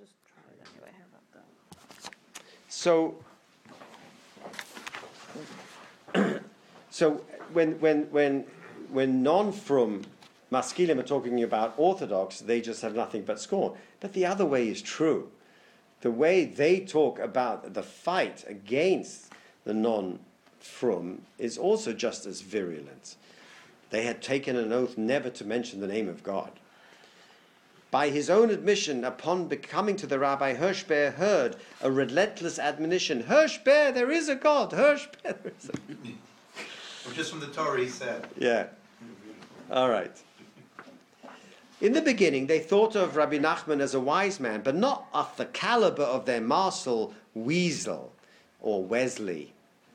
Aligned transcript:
just 0.00 0.14
try 0.24 0.42
it 0.52 0.66
anyway. 0.74 0.90
How 0.96 1.04
about 1.10 1.26
that? 1.34 2.42
So, 2.68 3.16
so 6.90 7.22
when 7.52 7.78
when 7.80 8.04
when 8.10 8.46
when 8.90 9.22
non-frum 9.22 10.04
maskilim 10.50 10.98
are 10.98 11.02
talking 11.02 11.42
about 11.42 11.74
orthodox, 11.76 12.40
they 12.40 12.60
just 12.60 12.80
have 12.82 12.94
nothing 12.94 13.22
but 13.22 13.38
scorn. 13.40 13.74
But 14.00 14.14
the 14.14 14.24
other 14.24 14.46
way 14.46 14.68
is 14.68 14.80
true. 14.80 15.30
The 16.00 16.10
way 16.10 16.46
they 16.46 16.80
talk 16.80 17.18
about 17.18 17.74
the 17.74 17.82
fight 17.82 18.44
against 18.48 19.30
the 19.64 19.74
non-frum 19.74 21.22
is 21.38 21.58
also 21.58 21.92
just 21.92 22.24
as 22.24 22.40
virulent. 22.40 23.16
They 23.90 24.04
had 24.04 24.22
taken 24.22 24.56
an 24.56 24.72
oath 24.72 24.96
never 24.96 25.28
to 25.30 25.44
mention 25.44 25.80
the 25.80 25.86
name 25.86 26.08
of 26.08 26.22
God. 26.22 26.52
By 27.90 28.10
his 28.10 28.30
own 28.30 28.50
admission, 28.50 29.04
upon 29.04 29.48
becoming 29.48 29.96
to 29.96 30.06
the 30.06 30.18
rabbi, 30.18 30.54
Hirschber 30.54 31.14
heard 31.14 31.56
a 31.80 31.90
relentless 31.90 32.58
admonition 32.58 33.24
Hirschber, 33.24 33.92
there 33.92 34.12
is 34.12 34.28
a 34.28 34.36
God! 34.36 34.70
Hirschber, 34.70 35.22
there 35.22 35.52
is 35.58 35.70
a 35.70 37.12
just 37.14 37.30
from 37.30 37.40
the 37.40 37.48
Torah, 37.48 37.80
he 37.80 37.88
said. 37.88 38.28
Yeah. 38.38 38.66
All 39.70 39.90
right. 39.90 40.16
In 41.80 41.92
the 41.94 42.02
beginning, 42.02 42.46
they 42.46 42.58
thought 42.58 42.94
of 42.94 43.16
Rabbi 43.16 43.38
Nachman 43.38 43.80
as 43.80 43.94
a 43.94 44.00
wise 44.00 44.38
man, 44.38 44.60
but 44.62 44.76
not 44.76 45.08
of 45.14 45.34
the 45.36 45.46
caliber 45.46 46.02
of 46.02 46.26
their 46.26 46.40
Marcel 46.40 47.14
Wiesel 47.36 48.10
or 48.60 48.84
Wesley, 48.84 49.52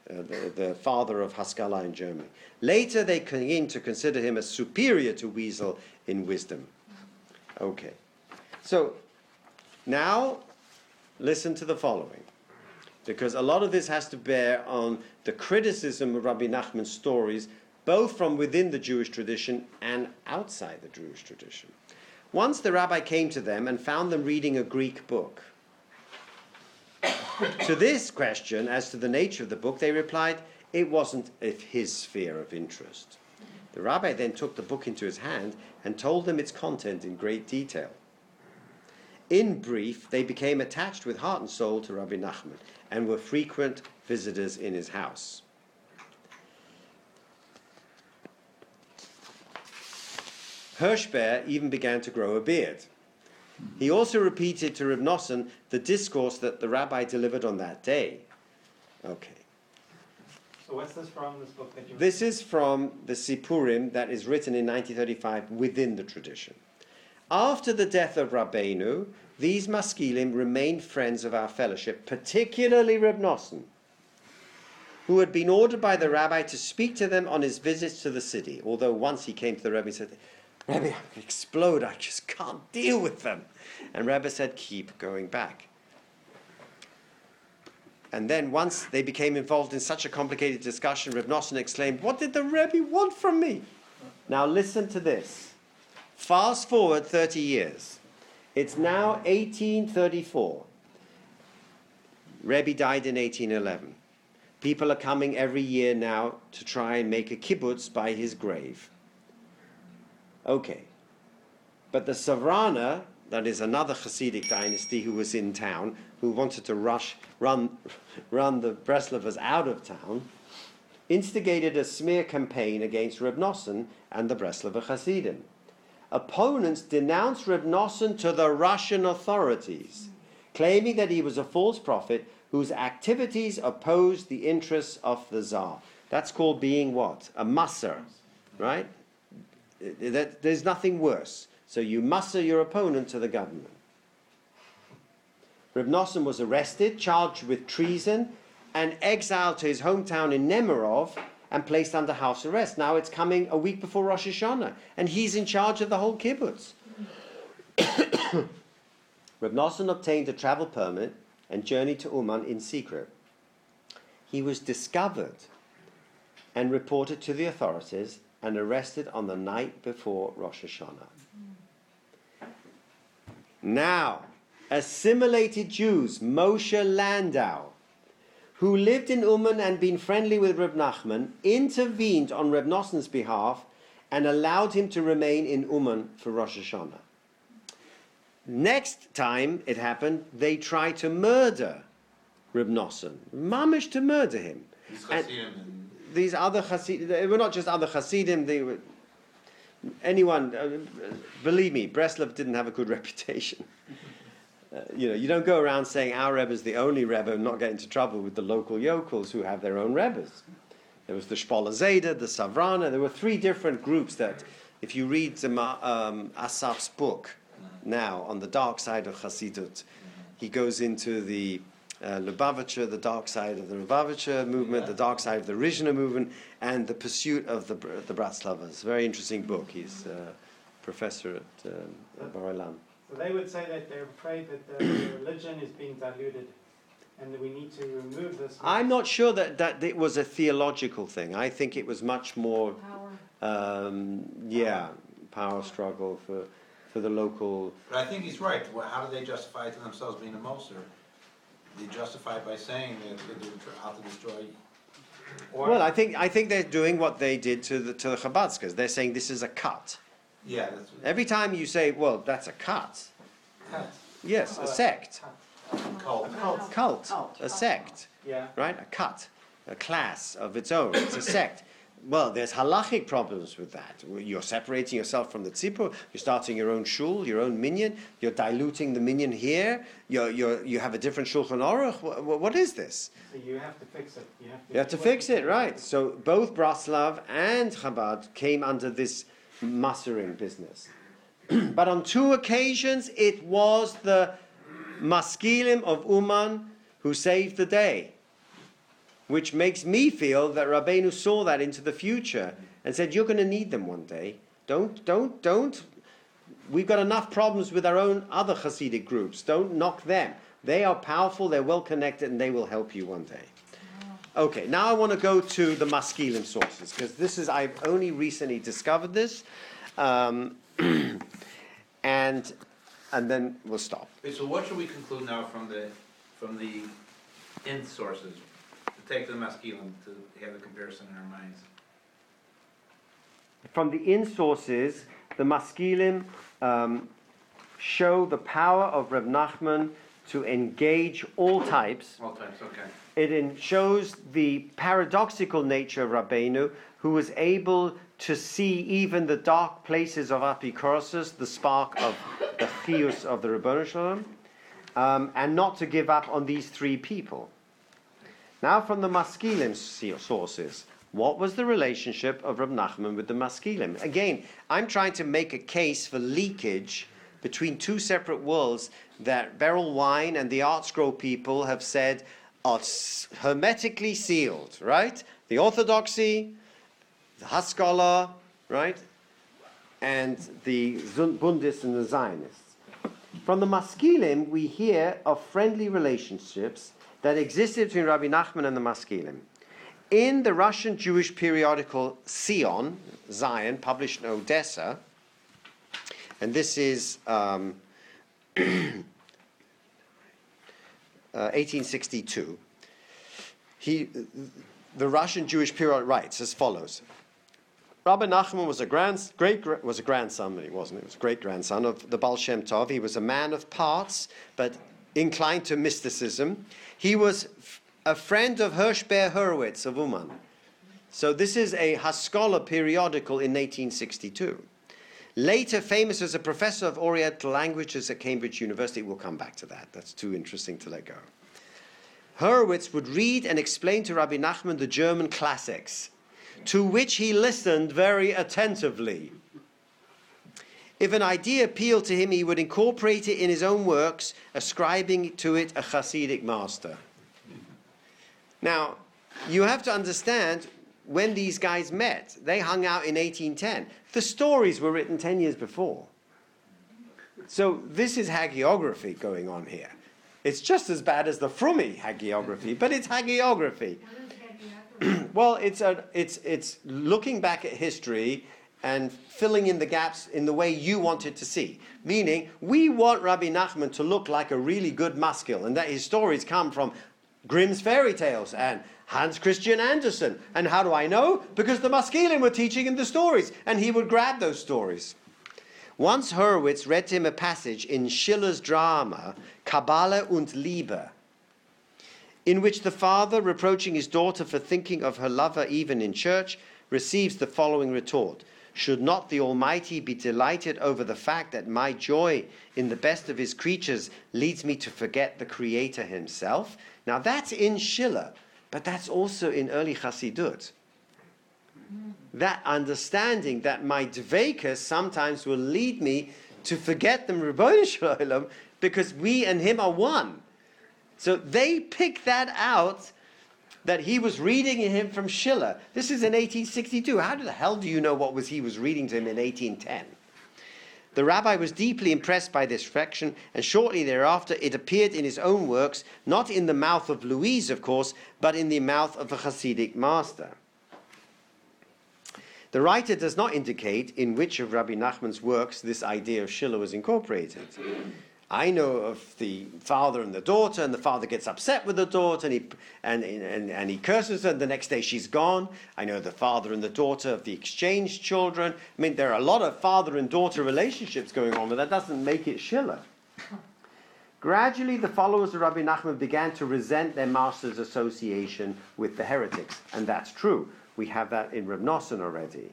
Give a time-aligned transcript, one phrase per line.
[0.09, 2.27] uh, the, the father of Haskalah in Germany.
[2.61, 5.77] Later, they came to consider him as superior to Wiesel
[6.07, 6.67] in wisdom.
[7.61, 7.93] Okay.
[8.63, 8.93] So,
[9.85, 10.37] now
[11.19, 12.23] listen to the following.
[13.05, 17.47] Because a lot of this has to bear on the criticism of Rabbi Nachman's stories,
[17.85, 21.71] both from within the Jewish tradition and outside the Jewish tradition.
[22.33, 25.41] Once the rabbi came to them and found them reading a Greek book.
[27.65, 30.39] to this question, as to the nature of the book, they replied,
[30.73, 33.17] it wasn't his sphere of interest.
[33.75, 37.17] The rabbi then took the book into his hand and told them its content in
[37.17, 37.89] great detail.
[39.29, 42.57] In brief, they became attached with heart and soul to Rabbi Nachman
[42.89, 45.41] and were frequent visitors in his house.
[50.77, 52.85] Hirschber even began to grow a beard.
[53.79, 58.19] He also repeated to Reb Nosson the discourse that the rabbi delivered on that day.
[59.03, 59.34] Okay.
[60.67, 61.97] So what's this from, this book that you...
[61.97, 66.55] This is from the Sipurim that is written in 1935 within the tradition.
[67.29, 69.05] After the death of Rabbeinu,
[69.37, 73.63] these maskilim remained friends of our fellowship, particularly Reb Nosson,
[75.05, 78.09] who had been ordered by the rabbi to speak to them on his visits to
[78.09, 78.61] the city.
[78.65, 80.17] Although once he came to the rabbi and said,
[80.67, 83.45] Rabbi, I could explode, I just can't deal with them.
[83.93, 85.67] And Rabbi said, keep going back.
[88.11, 92.19] And then once they became involved in such a complicated discussion, Reb Nosson exclaimed, What
[92.19, 93.61] did the Rebbe want from me?
[94.29, 95.53] Now listen to this.
[96.15, 97.99] Fast forward 30 years.
[98.55, 100.63] It's now 1834.
[102.43, 103.95] Rebbe died in 1811.
[104.61, 108.89] People are coming every year now to try and make a kibbutz by his grave.
[110.45, 110.83] Okay.
[111.91, 116.75] But the Savrana, that is another Hasidic dynasty who was in town, who wanted to
[116.75, 117.77] rush, run,
[118.31, 120.27] run the Breslovers out of town,
[121.09, 125.43] instigated a smear campaign against Reb Nosson and the Breslover Hasidim.
[126.11, 130.09] Opponents denounced Reb Nosson to the Russian authorities,
[130.53, 135.81] claiming that he was a false prophet whose activities opposed the interests of the Tsar.
[136.09, 137.29] That's called being what?
[137.35, 138.01] A moser,
[138.57, 138.85] right?
[139.99, 141.47] That, there's nothing worse.
[141.67, 143.69] So you muster your opponent to the government.
[145.73, 148.29] Reb was arrested, charged with treason,
[148.73, 151.17] and exiled to his hometown in Nemirov
[151.51, 152.77] and placed under house arrest.
[152.77, 156.17] Now it's coming a week before Rosh Hashanah, and he's in charge of the whole
[156.17, 156.73] kibbutz.
[159.41, 161.13] Reb obtained a travel permit
[161.49, 163.09] and journeyed to Uman in secret.
[164.31, 165.35] He was discovered
[166.53, 171.07] and reported to the authorities and arrested on the night before Rosh Hashanah.
[173.65, 174.21] Now,
[174.69, 177.69] assimilated Jews, Moshe Landau,
[178.59, 183.65] who lived in Uman and been friendly with Reb Nachman, intervened on Reb Nosson's behalf
[184.11, 186.99] and allowed him to remain in Uman for Rosh Hashanah.
[188.45, 191.81] Next time it happened, they tried to murder
[192.53, 194.65] Reb Nosson, mamish to murder him.
[194.91, 198.77] These And- and these other Hasidim, they were not just other Hasidim, they were
[200.03, 200.77] anyone, uh,
[201.43, 203.63] believe me, Breslov didn't have a good reputation.
[204.75, 207.43] Uh, you know, you don't go around saying our Rebbe is the only Rebbe and
[207.43, 210.43] not get into trouble with the local yokels who have their own Rebbes.
[211.07, 214.43] There was the Shpola Zayda, the Savrana, there were three different groups that,
[214.81, 217.35] if you read the, um, Asaf's book
[217.83, 219.83] now on the dark side of Hasidut,
[220.37, 221.61] he goes into the
[222.03, 225.93] uh, Lubavitcher, the dark side of the Lubavitcher movement, the dark side of the Rizhna
[225.93, 226.31] movement,
[226.61, 228.83] and the pursuit of the, Br- the Bratslavas.
[228.83, 229.69] Very interesting book.
[229.69, 230.33] He's a
[230.81, 232.75] professor at um, Bar Ilan.
[233.09, 236.47] So they would say that they're afraid that the, the religion is being diluted
[237.21, 238.57] and that we need to remove this.
[238.61, 241.33] I'm not sure that, that it was a theological thing.
[241.33, 243.87] I think it was much more, Power.
[243.87, 244.89] um, yeah,
[245.31, 246.43] power struggle for.
[246.91, 247.73] for the local.
[247.89, 248.63] But I think he's right.
[248.73, 250.75] Well, How do they justify to themselves being a Moser?
[251.77, 253.49] They justify it by saying that they're
[253.83, 254.45] out to destroy.
[255.53, 258.15] Or- Well, I think I think they're doing what they did to the to the
[258.15, 258.75] Chabadskas.
[258.75, 259.97] They're saying this is a cut.
[260.45, 260.91] Yeah, that's.
[260.91, 263.03] what- Every time you say, "Well, that's a cut,"
[264.23, 265.21] yes, a sect,
[265.99, 266.31] Cult.
[266.39, 266.71] Cult.
[266.71, 267.37] cult, Cult.
[267.41, 268.07] a sect.
[268.25, 268.47] Yeah.
[268.55, 268.79] right?
[268.79, 269.27] A cut,
[269.67, 270.95] a class of its own.
[270.95, 271.63] It's a sect.
[272.07, 274.03] Well, there's halachic problems with that.
[274.19, 275.91] You're separating yourself from the tzibur.
[276.13, 277.97] You're starting your own shul, your own minyan.
[278.21, 279.87] You're diluting the minyan here.
[280.07, 282.03] You're, you're, you have a different shulchan aruch.
[282.03, 283.09] What, what is this?
[283.31, 284.27] So you have to fix it.
[284.39, 285.79] You have to, You have to fix it, right?
[285.79, 289.25] So both Braslav and Chabad came under this
[289.61, 290.87] mustering business.
[291.49, 294.35] but on two occasions, it was the
[295.01, 296.69] maskilim of Uman
[296.99, 298.14] who saved the day
[299.27, 303.37] which makes me feel that Rabbeinu saw that into the future and said, "You're going
[303.37, 304.35] to need them one day.
[304.67, 305.83] Don't, don't, don't.
[306.69, 309.41] We've got enough problems with our own other Hasidic groups.
[309.41, 310.33] Don't knock them.
[310.63, 311.49] They are powerful.
[311.49, 313.45] They're well connected, and they will help you one day."
[314.37, 318.11] Okay, now I want to go to the Maskilim sources because this is I've only
[318.11, 319.45] recently discovered this,
[319.97, 320.57] um,
[322.03, 322.53] and
[323.15, 324.09] and then we'll stop.
[324.23, 325.87] Okay, so what should we conclude now from the,
[326.37, 326.81] from the
[327.65, 328.33] in sources?
[329.07, 331.59] Take the masculine to have the comparison in our minds.
[333.73, 335.05] From the in sources,
[335.37, 336.23] the Maskilim
[336.61, 337.07] um,
[337.77, 339.89] show the power of Reb Nachman
[340.29, 342.17] to engage all types.
[342.21, 342.81] All times, okay.
[343.15, 349.37] It in, shows the paradoxical nature of Rabbeinu, who was able to see even the
[349.37, 352.15] dark places of Apikoros, the spark of
[352.59, 354.25] the chius of the Rebbeinu Shalom,
[354.95, 357.49] um, and not to give up on these three people.
[358.61, 359.75] Now, from the Maskilim
[360.19, 364.01] sources, what was the relationship of Rab Nachman with the Maskilim?
[364.03, 367.07] Again, I'm trying to make a case for leakage
[367.41, 372.23] between two separate worlds that Berel Wein and the Art Scroll people have said
[372.65, 372.79] are
[373.37, 375.23] hermetically sealed, right?
[375.49, 376.55] The Orthodoxy,
[377.39, 378.33] the Haskalah,
[378.67, 378.97] right?
[380.01, 382.75] And the Bundists and the Zionists.
[383.45, 386.93] From the Maskilim, we hear of friendly relationships
[387.25, 389.39] that existed between Rabbi Nachman and the Maskilim.
[390.11, 392.99] In the Russian Jewish periodical Sion,
[393.31, 394.99] Zion, published in Odessa,
[396.39, 397.73] and this is um,
[398.57, 398.61] uh,
[401.33, 402.59] 1862,
[403.79, 404.07] he,
[404.95, 407.01] the Russian Jewish period writes as follows.
[408.05, 411.41] Rabbi Nachman was a grand, great, was a grandson, he wasn't, he was a great
[411.41, 412.91] grandson of the Baal Shem Tov.
[412.91, 414.75] He was a man of parts, but
[415.15, 416.65] inclined to mysticism.
[416.97, 417.47] He was
[418.05, 420.29] a friend of Hirschber Hurwitz of Uman.
[421.09, 424.61] So this is a Haskalah periodical in 1862.
[425.37, 429.01] Later famous as a professor of Oriental languages at Cambridge University.
[429.01, 429.87] We'll come back to that.
[429.91, 431.15] That's too interesting to let go.
[432.39, 436.09] Hurwitz would read and explain to Rabbi Nachman the German classics,
[436.65, 439.31] to which he listened very attentively.
[440.99, 445.35] If an idea appealed to him, he would incorporate it in his own works, ascribing
[445.37, 446.97] to it a Hasidic master.
[448.61, 448.95] Now,
[449.49, 450.67] you have to understand
[451.05, 453.87] when these guys met, they hung out in 1810.
[454.13, 456.07] The stories were written 10 years before.
[457.47, 459.91] So this is hagiography going on here.
[460.43, 463.97] It's just as bad as the Frummy hagiography, but it's hagiography.
[465.33, 468.47] well, it's, a, it's, it's looking back at history
[468.83, 471.79] and filling in the gaps in the way you want it to see.
[472.03, 476.05] Meaning, we want Rabbi Nachman to look like a really good maskil, and that his
[476.05, 476.93] stories come from
[477.47, 480.39] Grimm's fairy tales and Hans Christian Andersen.
[480.53, 481.43] And how do I know?
[481.55, 485.15] Because the maskilim were teaching him the stories, and he would grab those stories.
[485.97, 491.09] Once Hurwitz read to him a passage in Schiller's drama, Kabale und Liebe,
[492.45, 496.59] in which the father, reproaching his daughter for thinking of her lover even in church,
[496.89, 498.43] receives the following retort
[498.75, 503.29] Should not the Almighty be delighted over the fact that my joy in the best
[503.29, 506.77] of his creatures leads me to forget the Creator himself?
[507.07, 508.33] Now that's in Schiller,
[508.69, 510.71] but that's also in early Chassidut
[512.35, 516.31] that understanding that my dvekas sometimes will lead me
[516.63, 518.47] to forget the Ribono Shalom
[518.81, 520.41] because we and him are one.
[521.17, 523.11] So they pick that out
[523.85, 525.79] that he was reading him from Schiller.
[525.93, 527.19] This is in 1862.
[527.19, 530.05] How the hell do you know what was he was reading to him in 1810?
[531.13, 535.39] The rabbi was deeply impressed by this reflection, and shortly thereafter it appeared in his
[535.39, 539.29] own works, not in the mouth of Louise, of course, but in the mouth of
[539.29, 540.49] the Hasidic master.
[542.71, 546.77] The writer does not indicate in which of Rabbi Nachman's works this idea of Schiller
[546.77, 547.69] was incorporated.
[548.49, 552.05] I know of the father and the daughter, and the father gets upset with the
[552.05, 552.67] daughter, and he,
[553.01, 555.67] and, and, and he curses her, and the next day she's gone.
[555.97, 558.73] I know the father and the daughter of the exchange children.
[558.73, 561.89] I mean, there are a lot of father and daughter relationships going on, but that
[561.89, 562.99] doesn't make it Schiller.
[564.41, 569.81] Gradually, the followers of Rabbi Nachman began to resent their master's association with the heretics,
[569.91, 570.69] and that's true.
[570.97, 572.71] We have that in Reb Nosson already.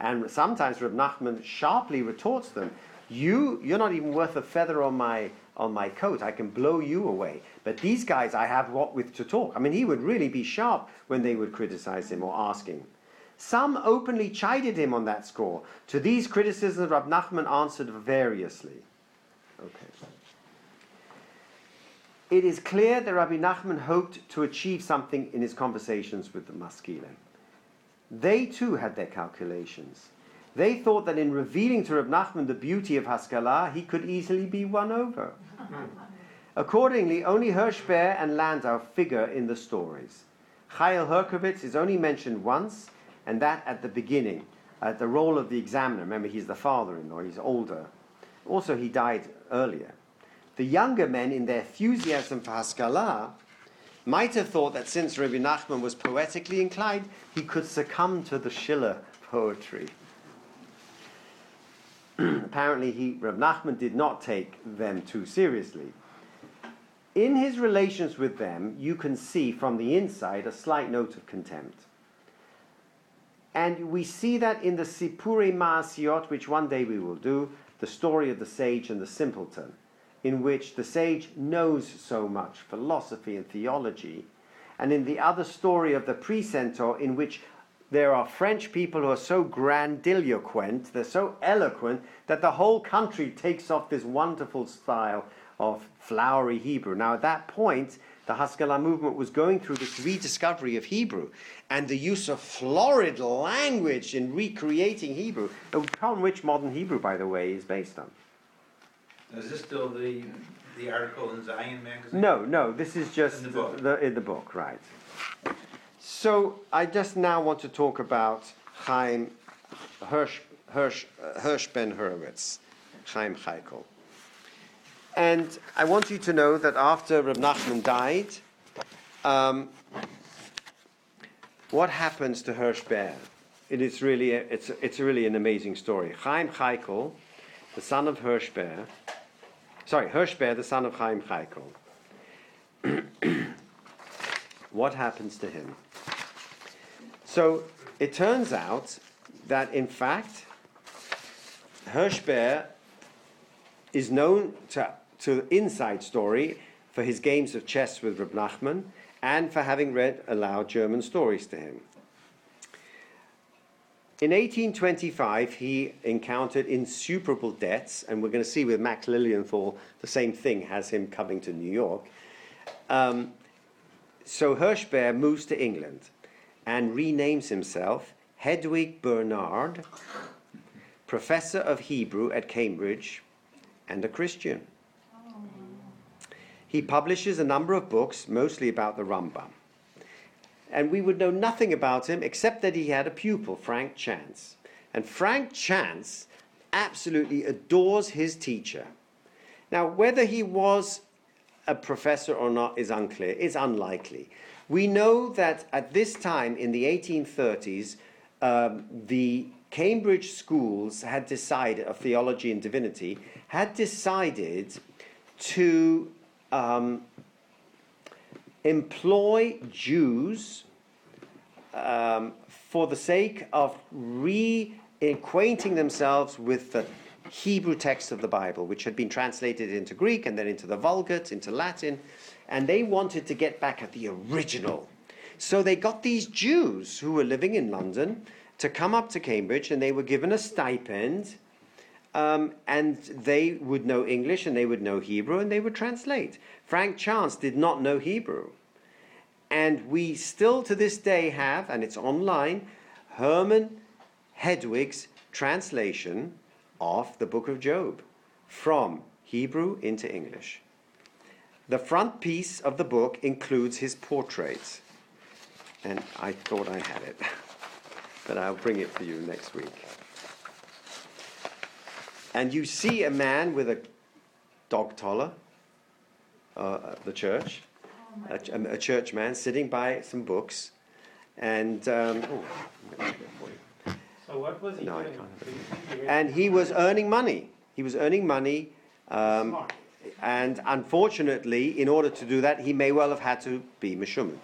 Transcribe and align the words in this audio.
And 0.00 0.30
sometimes 0.30 0.82
Reb 0.82 0.92
Nachman 0.92 1.42
sharply 1.42 2.02
retorts 2.02 2.50
them 2.50 2.70
you, 3.08 3.60
you're 3.62 3.78
not 3.78 3.94
even 3.94 4.12
worth 4.12 4.36
a 4.36 4.42
feather 4.42 4.82
on 4.82 4.94
my, 4.94 5.30
on 5.56 5.72
my 5.72 5.88
coat. 5.88 6.22
I 6.22 6.32
can 6.32 6.50
blow 6.50 6.80
you 6.80 7.08
away. 7.08 7.42
But 7.64 7.78
these 7.78 8.04
guys, 8.04 8.34
I 8.34 8.46
have 8.46 8.70
what 8.70 8.94
with 8.94 9.14
to 9.16 9.24
talk. 9.24 9.52
I 9.56 9.58
mean, 9.58 9.72
he 9.72 9.84
would 9.84 10.00
really 10.00 10.28
be 10.28 10.42
sharp 10.42 10.88
when 11.06 11.22
they 11.22 11.36
would 11.36 11.52
criticize 11.52 12.10
him 12.10 12.22
or 12.22 12.34
ask 12.34 12.66
him. 12.66 12.82
Some 13.36 13.76
openly 13.76 14.30
chided 14.30 14.76
him 14.76 14.92
on 14.92 15.04
that 15.04 15.24
score. 15.24 15.62
To 15.88 16.00
these 16.00 16.26
criticisms, 16.26 16.90
Rab 16.90 17.08
Nachman 17.08 17.48
answered 17.48 17.88
variously. 17.88 18.82
Okay. 19.60 20.08
It 22.30 22.44
is 22.44 22.60
clear 22.60 23.00
that 23.00 23.14
Rabbi 23.14 23.38
Nachman 23.38 23.80
hoped 23.80 24.28
to 24.30 24.42
achieve 24.42 24.82
something 24.82 25.30
in 25.32 25.40
his 25.40 25.54
conversations 25.54 26.34
with 26.34 26.46
the 26.46 26.52
Maskilim. 26.52 27.16
They 28.10 28.44
too 28.44 28.76
had 28.76 28.96
their 28.96 29.06
calculations. 29.06 30.08
They 30.58 30.74
thought 30.74 31.06
that 31.06 31.18
in 31.18 31.30
revealing 31.30 31.84
to 31.84 31.94
Reb 31.94 32.08
Nachman 32.08 32.48
the 32.48 32.52
beauty 32.52 32.96
of 32.96 33.06
Haskalah, 33.06 33.70
he 33.72 33.82
could 33.82 34.04
easily 34.04 34.44
be 34.44 34.64
won 34.64 34.90
over. 34.90 35.32
Hmm. 35.56 35.84
Accordingly, 36.56 37.24
only 37.24 37.52
Hirschberg 37.52 38.16
and 38.18 38.36
Landau 38.36 38.80
figure 38.80 39.26
in 39.26 39.46
the 39.46 39.54
stories. 39.54 40.24
Chaim 40.66 41.06
Herkovitz 41.06 41.62
is 41.62 41.76
only 41.76 41.96
mentioned 41.96 42.42
once, 42.42 42.90
and 43.24 43.40
that 43.40 43.62
at 43.66 43.82
the 43.82 43.88
beginning, 43.88 44.46
at 44.82 44.98
the 44.98 45.06
role 45.06 45.38
of 45.38 45.48
the 45.48 45.56
examiner. 45.56 46.00
Remember, 46.00 46.26
he's 46.26 46.48
the 46.48 46.56
father-in-law, 46.56 47.20
he's 47.20 47.38
older. 47.38 47.86
Also, 48.44 48.76
he 48.76 48.88
died 48.88 49.30
earlier. 49.52 49.94
The 50.56 50.64
younger 50.64 51.06
men, 51.06 51.30
in 51.30 51.46
their 51.46 51.60
enthusiasm 51.60 52.40
for 52.40 52.50
Haskalah, 52.50 53.30
might 54.06 54.34
have 54.34 54.48
thought 54.48 54.74
that 54.74 54.88
since 54.88 55.18
Rabbi 55.18 55.36
Nachman 55.36 55.82
was 55.82 55.94
poetically 55.94 56.60
inclined, 56.60 57.08
he 57.32 57.42
could 57.42 57.64
succumb 57.64 58.24
to 58.24 58.40
the 58.40 58.50
Schiller 58.50 58.96
poetry. 59.30 59.86
apparently 62.48 62.90
he, 62.90 63.12
Rav 63.20 63.36
Nachman 63.36 63.78
did 63.78 63.94
not 63.94 64.20
take 64.20 64.58
them 64.64 65.02
too 65.02 65.24
seriously. 65.24 65.92
In 67.14 67.36
his 67.36 67.58
relations 67.58 68.18
with 68.18 68.38
them, 68.38 68.76
you 68.78 68.94
can 68.94 69.16
see 69.16 69.52
from 69.52 69.76
the 69.76 69.96
inside 69.96 70.46
a 70.46 70.52
slight 70.52 70.90
note 70.90 71.16
of 71.16 71.26
contempt. 71.26 71.80
And 73.54 73.90
we 73.90 74.04
see 74.04 74.38
that 74.38 74.62
in 74.62 74.76
the 74.76 74.84
Sipure 74.84 75.52
Maasiot, 75.52 76.28
which 76.30 76.48
one 76.48 76.68
day 76.68 76.84
we 76.84 76.98
will 76.98 77.16
do, 77.16 77.50
the 77.80 77.86
story 77.86 78.30
of 78.30 78.38
the 78.38 78.46
sage 78.46 78.90
and 78.90 79.00
the 79.00 79.06
simpleton, 79.06 79.72
in 80.22 80.42
which 80.42 80.74
the 80.74 80.84
sage 80.84 81.30
knows 81.36 81.88
so 81.88 82.28
much 82.28 82.58
philosophy 82.58 83.36
and 83.36 83.48
theology, 83.48 84.26
and 84.78 84.92
in 84.92 85.04
the 85.04 85.18
other 85.18 85.44
story 85.44 85.92
of 85.94 86.06
the 86.06 86.14
precentor, 86.14 86.98
in 86.98 87.16
which 87.16 87.40
there 87.90 88.14
are 88.14 88.26
French 88.26 88.70
people 88.72 89.00
who 89.00 89.08
are 89.08 89.16
so 89.16 89.42
grandiloquent, 89.42 90.92
they're 90.92 91.04
so 91.04 91.36
eloquent, 91.42 92.04
that 92.26 92.40
the 92.42 92.52
whole 92.52 92.80
country 92.80 93.30
takes 93.30 93.70
off 93.70 93.88
this 93.88 94.04
wonderful 94.04 94.66
style 94.66 95.24
of 95.58 95.86
flowery 95.98 96.58
Hebrew. 96.58 96.94
Now, 96.94 97.14
at 97.14 97.22
that 97.22 97.48
point, 97.48 97.98
the 98.26 98.34
Haskalah 98.34 98.78
movement 98.78 99.16
was 99.16 99.30
going 99.30 99.58
through 99.58 99.76
this 99.76 99.98
rediscovery 100.00 100.76
of 100.76 100.84
Hebrew 100.84 101.30
and 101.70 101.88
the 101.88 101.96
use 101.96 102.28
of 102.28 102.40
florid 102.40 103.18
language 103.18 104.14
in 104.14 104.34
recreating 104.34 105.14
Hebrew, 105.14 105.48
upon 105.72 106.20
which 106.20 106.44
modern 106.44 106.74
Hebrew, 106.74 106.98
by 106.98 107.16
the 107.16 107.26
way, 107.26 107.52
is 107.52 107.64
based 107.64 107.98
on. 107.98 108.10
Is 109.36 109.50
this 109.50 109.60
still 109.60 109.88
the, 109.88 110.22
the 110.78 110.90
article 110.90 111.34
in 111.34 111.44
Zion 111.44 111.82
magazine? 111.82 112.20
No, 112.20 112.44
no, 112.44 112.72
this 112.72 112.96
is 112.96 113.14
just 113.14 113.38
In 113.38 113.44
the 113.44 113.50
book. 113.50 113.82
the, 113.82 113.98
in 114.04 114.14
the 114.14 114.20
book, 114.20 114.54
right. 114.54 114.78
So 116.20 116.58
I 116.72 116.84
just 116.84 117.16
now 117.16 117.40
want 117.40 117.60
to 117.60 117.68
talk 117.68 118.00
about 118.00 118.42
Chaim 118.74 119.30
Hirsch, 120.04 120.40
Hirsch, 120.66 121.04
uh, 121.22 121.38
Hirsch 121.38 121.68
Ber 121.68 121.92
Hurwitz, 121.92 122.58
Chaim 123.04 123.36
Heikel. 123.36 123.84
And 125.16 125.56
I 125.76 125.84
want 125.84 126.10
you 126.10 126.18
to 126.18 126.32
know 126.32 126.58
that 126.58 126.74
after 126.74 127.22
Reb 127.22 127.36
Nachman 127.36 127.84
died, 127.84 128.26
um, 129.24 129.68
what 131.70 131.88
happens 131.88 132.42
to 132.42 132.52
Hirsch 132.52 132.82
Ben? 132.82 133.14
It 133.70 133.80
is 133.80 134.02
really, 134.02 134.32
a, 134.32 134.40
it's, 134.50 134.70
it's 134.82 134.98
really 134.98 135.24
an 135.24 135.36
amazing 135.36 135.76
story. 135.76 136.16
Chaim 136.18 136.48
Heikel, 136.48 137.12
the 137.76 137.80
son 137.80 138.08
of 138.08 138.18
Hirsch 138.18 138.50
Ben, 138.50 138.88
sorry, 139.86 140.08
Hirsch 140.08 140.34
Ben, 140.34 140.56
the 140.56 140.64
son 140.64 140.84
of 140.84 140.94
Chaim 140.94 141.22
Chaikel. 141.22 141.62
what 144.78 144.94
happens 144.94 145.36
to 145.38 145.50
him? 145.50 145.74
So 147.24 147.64
it 147.98 148.12
turns 148.12 148.52
out 148.52 148.98
that 149.48 149.74
in 149.74 149.88
fact, 149.88 150.46
Hirschberg 151.86 152.64
is 153.92 154.10
known 154.10 154.54
to, 154.70 154.92
to 155.20 155.46
Inside 155.50 156.02
Story 156.02 156.58
for 156.92 157.02
his 157.02 157.18
games 157.18 157.54
of 157.54 157.66
chess 157.66 158.02
with 158.02 158.18
Reb 158.18 158.32
Nachman 158.32 158.84
and 159.20 159.52
for 159.52 159.62
having 159.62 159.92
read 159.92 160.22
aloud 160.28 160.68
German 160.68 161.02
stories 161.02 161.46
to 161.48 161.56
him. 161.56 161.80
In 164.20 164.30
1825, 164.30 165.54
he 165.54 165.94
encountered 166.02 166.66
insuperable 166.66 167.52
debts, 167.52 168.02
and 168.02 168.20
we're 168.20 168.30
going 168.30 168.42
to 168.42 168.50
see 168.50 168.64
with 168.64 168.80
Max 168.80 169.06
Lilienthal 169.06 169.78
the 170.00 170.08
same 170.08 170.32
thing 170.32 170.62
has 170.62 170.90
him 170.90 171.06
coming 171.06 171.40
to 171.42 171.52
New 171.52 171.70
York. 171.70 172.04
Um, 172.90 173.32
so 174.28 174.56
Hirschberg 174.56 175.16
moves 175.16 175.46
to 175.46 175.58
England 175.58 176.10
and 176.66 176.94
renames 176.94 177.48
himself 177.48 178.12
Hedwig 178.36 179.00
Bernard, 179.00 179.84
professor 181.06 181.58
of 181.58 181.80
Hebrew 181.80 182.30
at 182.32 182.46
Cambridge 182.46 183.22
and 183.88 184.04
a 184.04 184.08
Christian. 184.08 184.66
He 186.66 186.82
publishes 186.82 187.38
a 187.38 187.44
number 187.44 187.72
of 187.72 187.88
books, 187.88 188.28
mostly 188.28 188.68
about 188.68 188.98
the 188.98 189.02
Rambam. 189.02 189.48
And 190.70 190.90
we 190.90 191.00
would 191.00 191.18
know 191.18 191.30
nothing 191.30 191.72
about 191.72 192.10
him 192.10 192.22
except 192.22 192.60
that 192.60 192.76
he 192.76 192.88
had 192.88 193.06
a 193.06 193.10
pupil, 193.10 193.56
Frank 193.56 193.96
Chance. 193.96 194.56
And 194.92 195.08
Frank 195.08 195.54
Chance 195.54 196.26
absolutely 196.74 197.44
adores 197.44 198.10
his 198.10 198.36
teacher. 198.36 198.88
Now, 199.72 199.86
whether 199.86 200.26
he 200.26 200.42
was 200.42 201.00
a 201.68 201.74
professor 201.74 202.34
or 202.34 202.50
not 202.50 202.76
is 202.76 202.90
unclear, 202.90 203.36
it's 203.38 203.54
unlikely. 203.54 204.28
We 204.68 204.86
know 204.86 205.28
that 205.34 205.66
at 205.72 205.92
this 205.92 206.14
time 206.14 206.56
in 206.56 206.72
the 206.72 206.84
1830s, 206.84 207.96
um, 208.42 208.84
the 209.06 209.46
Cambridge 209.70 210.32
schools 210.32 211.02
had 211.02 211.26
decided, 211.26 211.86
of 211.86 211.98
theology 211.98 212.50
and 212.50 212.60
divinity, 212.60 213.18
had 213.48 213.74
decided 213.74 214.78
to 215.38 216.10
um, 216.50 217.02
employ 218.64 219.58
Jews 219.70 220.64
um, 221.74 222.32
for 222.48 222.86
the 222.86 222.96
sake 222.96 223.46
of 223.52 223.76
reacquainting 223.94 225.74
themselves 225.74 226.38
with 226.38 226.72
the 226.72 226.86
Hebrew 227.30 227.74
text 227.74 228.12
of 228.12 228.20
the 228.20 228.28
Bible, 228.28 228.66
which 228.66 228.84
had 228.84 228.96
been 228.96 229.08
translated 229.08 229.70
into 229.70 229.94
Greek 229.94 230.26
and 230.26 230.38
then 230.38 230.46
into 230.46 230.66
the 230.66 230.76
Vulgate, 230.76 231.32
into 231.32 231.50
Latin 231.50 231.98
and 232.48 232.66
they 232.66 232.82
wanted 232.82 233.26
to 233.26 233.34
get 233.34 233.60
back 233.60 233.82
at 233.82 233.92
the 233.92 234.08
original. 234.08 234.88
So 235.36 235.62
they 235.62 235.76
got 235.76 236.02
these 236.02 236.26
Jews 236.26 236.98
who 236.98 237.12
were 237.12 237.24
living 237.24 237.54
in 237.54 237.70
London 237.70 238.26
to 238.58 238.68
come 238.68 238.94
up 238.94 239.10
to 239.10 239.20
Cambridge, 239.20 239.70
and 239.70 239.80
they 239.80 239.92
were 239.92 240.02
given 240.02 240.32
a 240.32 240.38
stipend, 240.38 241.36
um, 242.14 242.54
and 242.66 242.96
they 243.02 243.52
would 243.52 243.86
know 243.86 244.04
English 244.04 244.46
and 244.46 244.56
they 244.56 244.66
would 244.66 244.82
know 244.82 244.98
Hebrew, 244.98 245.38
and 245.38 245.52
they 245.52 245.60
would 245.60 245.76
translate. 245.76 246.38
Frank 246.64 246.96
Chance 246.96 247.36
did 247.36 247.56
not 247.56 247.80
know 247.80 247.98
Hebrew. 247.98 248.50
And 249.50 249.88
we 249.88 250.14
still 250.14 250.62
to 250.64 250.74
this 250.74 250.98
day 250.98 251.30
have, 251.30 251.70
and 251.70 251.84
it's 251.84 251.96
online, 251.96 252.66
Herman 253.10 253.80
Hedwig's 254.34 255.08
translation 255.30 256.32
of 256.80 257.18
the 257.18 257.26
book 257.26 257.48
of 257.48 257.60
Job 257.60 258.02
from 258.46 259.02
Hebrew 259.24 259.78
into 259.82 260.12
English. 260.12 260.60
The 261.68 261.78
front 261.78 262.20
piece 262.20 262.60
of 262.60 262.78
the 262.78 262.84
book 262.84 263.18
includes 263.22 263.78
his 263.78 263.94
portraits. 263.94 264.80
And 265.84 266.02
I 266.18 266.32
thought 266.32 266.68
I 266.68 266.78
had 266.78 267.02
it. 267.02 267.20
but 268.26 268.38
I'll 268.38 268.54
bring 268.54 268.78
it 268.80 268.90
for 268.90 269.04
you 269.04 269.20
next 269.22 269.54
week. 269.54 269.72
And 272.34 272.52
you 272.52 272.64
see 272.64 273.04
a 273.04 273.10
man 273.10 273.54
with 273.54 273.68
a 273.68 273.80
dog 274.68 274.96
collar, 274.96 275.32
uh, 276.56 276.78
at 276.92 277.04
the 277.04 277.12
church, 277.12 277.62
a, 278.28 278.38
a 278.72 278.76
church 278.76 279.14
man 279.14 279.34
sitting 279.34 279.68
by 279.68 280.00
some 280.02 280.22
books, 280.22 280.72
and 281.36 281.86
um, 281.88 282.22
oh, 282.30 283.14
So 284.28 284.38
what 284.38 284.62
was 284.62 284.78
he 284.78 284.84
No, 284.84 284.98
I 284.98 285.04
doing? 285.04 285.16
can't. 285.16 285.40
Do 285.40 285.50
you 285.50 285.56
think 285.56 286.02
he 286.02 286.06
and 286.08 286.30
he 286.30 286.50
was 286.50 286.70
earning 286.72 287.08
money. 287.08 287.48
He 287.74 287.82
was 287.82 287.96
earning 287.96 288.26
money, 288.26 288.68
um, 289.08 289.50
Smart. 289.50 289.72
and 290.22 290.60
unfortunately, 290.66 291.80
in 291.80 291.88
order 291.88 292.10
to 292.10 292.24
do 292.26 292.40
that, 292.42 292.60
he 292.60 292.72
may 292.72 292.92
well 292.92 293.08
have 293.10 293.20
had 293.20 293.40
to 293.42 293.62
be 293.80 293.96
Meshumet. 293.96 294.38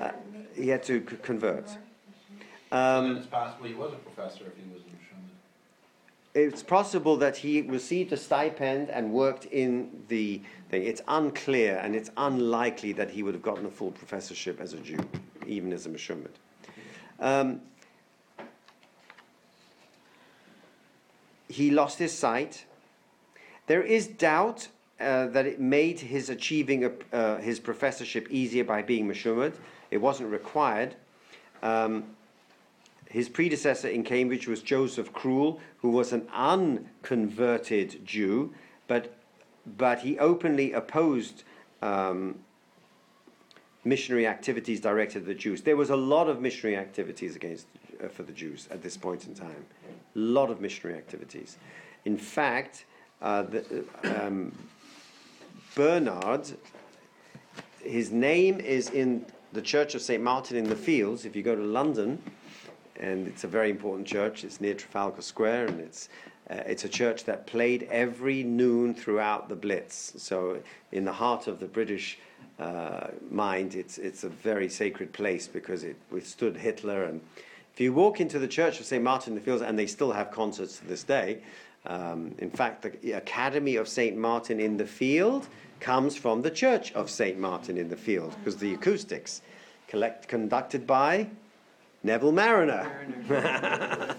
Uh, 0.00 0.10
he 0.56 0.68
had 0.68 0.82
to 0.84 1.04
c- 1.08 1.16
convert. 1.22 1.78
And 2.70 3.06
Um, 3.06 3.16
it's 3.18 3.26
possible 3.26 3.66
he 3.66 3.74
was 3.74 3.92
a 3.92 3.96
professor 3.96 4.44
if 4.46 4.56
he 4.56 4.64
was 4.74 4.82
in 4.82 4.98
Schumann. 5.06 5.30
it's 6.34 6.62
possible 6.62 7.16
that 7.18 7.36
he 7.36 7.62
received 7.62 8.12
a 8.12 8.16
stipend 8.16 8.90
and 8.90 9.12
worked 9.12 9.44
in 9.46 10.04
the 10.08 10.40
thing. 10.70 10.82
It's 10.84 11.02
unclear 11.08 11.76
and 11.82 11.94
it's 11.94 12.10
unlikely 12.16 12.92
that 12.94 13.10
he 13.10 13.22
would 13.22 13.34
have 13.34 13.42
gotten 13.42 13.66
a 13.66 13.70
full 13.70 13.92
professorship 13.92 14.60
as 14.60 14.72
a 14.72 14.78
Jew, 14.78 14.98
even 15.46 15.72
as 15.72 15.86
a 15.86 15.90
Meshumet. 15.90 16.34
Um, 17.20 17.60
he 21.48 21.70
lost 21.70 21.98
his 21.98 22.16
sight. 22.16 22.64
There 23.66 23.82
is 23.82 24.06
doubt 24.06 24.68
uh, 25.00 25.26
that 25.28 25.46
it 25.46 25.60
made 25.60 26.00
his 26.00 26.30
achieving 26.30 26.84
a, 26.84 26.92
uh, 27.12 27.38
his 27.38 27.60
professorship 27.60 28.28
easier 28.30 28.64
by 28.64 28.82
being 28.82 29.06
Meshumet. 29.06 29.54
It 29.90 29.98
wasn't 29.98 30.30
required. 30.30 30.96
Um, 31.62 32.04
his 33.08 33.28
predecessor 33.28 33.88
in 33.88 34.04
Cambridge 34.04 34.46
was 34.46 34.62
Joseph 34.62 35.12
Crool, 35.12 35.60
who 35.78 35.90
was 35.90 36.12
an 36.12 36.28
unconverted 36.32 38.04
Jew, 38.04 38.52
but, 38.86 39.14
but 39.78 40.00
he 40.00 40.18
openly 40.18 40.72
opposed 40.72 41.44
um, 41.80 42.38
missionary 43.84 44.26
activities 44.26 44.80
directed 44.80 45.22
at 45.22 45.26
the 45.26 45.34
Jews. 45.34 45.62
There 45.62 45.76
was 45.76 45.90
a 45.90 45.96
lot 45.96 46.28
of 46.28 46.40
missionary 46.40 46.76
activities 46.76 47.34
against 47.34 47.66
uh, 48.02 48.08
for 48.08 48.24
the 48.24 48.32
Jews 48.32 48.68
at 48.70 48.82
this 48.82 48.96
point 48.96 49.26
in 49.26 49.34
time. 49.34 49.64
Lot 50.14 50.50
of 50.50 50.60
missionary 50.60 50.98
activities. 50.98 51.56
In 52.04 52.16
fact, 52.16 52.84
uh, 53.20 53.42
the, 53.42 53.84
um, 54.20 54.52
Bernard, 55.74 56.50
his 57.82 58.10
name 58.10 58.60
is 58.60 58.90
in 58.90 59.24
the 59.52 59.62
Church 59.62 59.94
of 59.94 60.02
St. 60.02 60.22
Martin 60.22 60.56
in 60.56 60.64
the 60.64 60.76
Fields. 60.76 61.24
If 61.24 61.34
you 61.34 61.42
go 61.42 61.54
to 61.54 61.62
London, 61.62 62.20
and 62.98 63.26
it's 63.26 63.44
a 63.44 63.48
very 63.48 63.70
important 63.70 64.06
church, 64.06 64.44
it's 64.44 64.60
near 64.60 64.74
Trafalgar 64.74 65.22
Square, 65.22 65.66
and 65.66 65.80
it's 65.80 66.08
uh, 66.50 66.62
it's 66.66 66.84
a 66.84 66.88
church 66.88 67.24
that 67.24 67.46
played 67.46 67.86
every 67.90 68.42
noon 68.42 68.94
throughout 68.94 69.48
the 69.50 69.54
Blitz. 69.54 70.14
So, 70.16 70.58
in 70.92 71.04
the 71.04 71.12
heart 71.12 71.46
of 71.46 71.60
the 71.60 71.66
British 71.66 72.18
uh, 72.58 73.08
mind, 73.30 73.74
it's 73.74 73.98
it's 73.98 74.24
a 74.24 74.28
very 74.28 74.68
sacred 74.68 75.12
place 75.12 75.46
because 75.46 75.84
it 75.84 75.96
withstood 76.10 76.56
Hitler. 76.56 77.04
And 77.04 77.20
if 77.78 77.82
you 77.82 77.92
walk 77.92 78.20
into 78.20 78.40
the 78.40 78.48
Church 78.48 78.80
of 78.80 78.86
St. 78.86 79.04
Martin 79.04 79.34
in 79.34 79.38
the 79.38 79.40
Fields, 79.40 79.62
and 79.62 79.78
they 79.78 79.86
still 79.86 80.10
have 80.10 80.32
concerts 80.32 80.78
to 80.78 80.88
this 80.88 81.04
day. 81.04 81.38
Um, 81.86 82.34
in 82.38 82.50
fact, 82.50 82.84
the 83.02 83.12
Academy 83.12 83.76
of 83.76 83.86
St. 83.86 84.16
Martin 84.16 84.58
in 84.58 84.76
the 84.76 84.84
Field 84.84 85.46
comes 85.78 86.16
from 86.16 86.42
the 86.42 86.50
Church 86.50 86.90
of 86.94 87.08
St. 87.08 87.38
Martin 87.38 87.78
in 87.78 87.88
the 87.88 87.96
Field 87.96 88.34
because 88.40 88.56
the 88.56 88.74
acoustics 88.74 89.42
collect, 89.86 90.26
conducted 90.26 90.88
by 90.88 91.28
Neville 92.02 92.32
Marriner. 92.32 92.90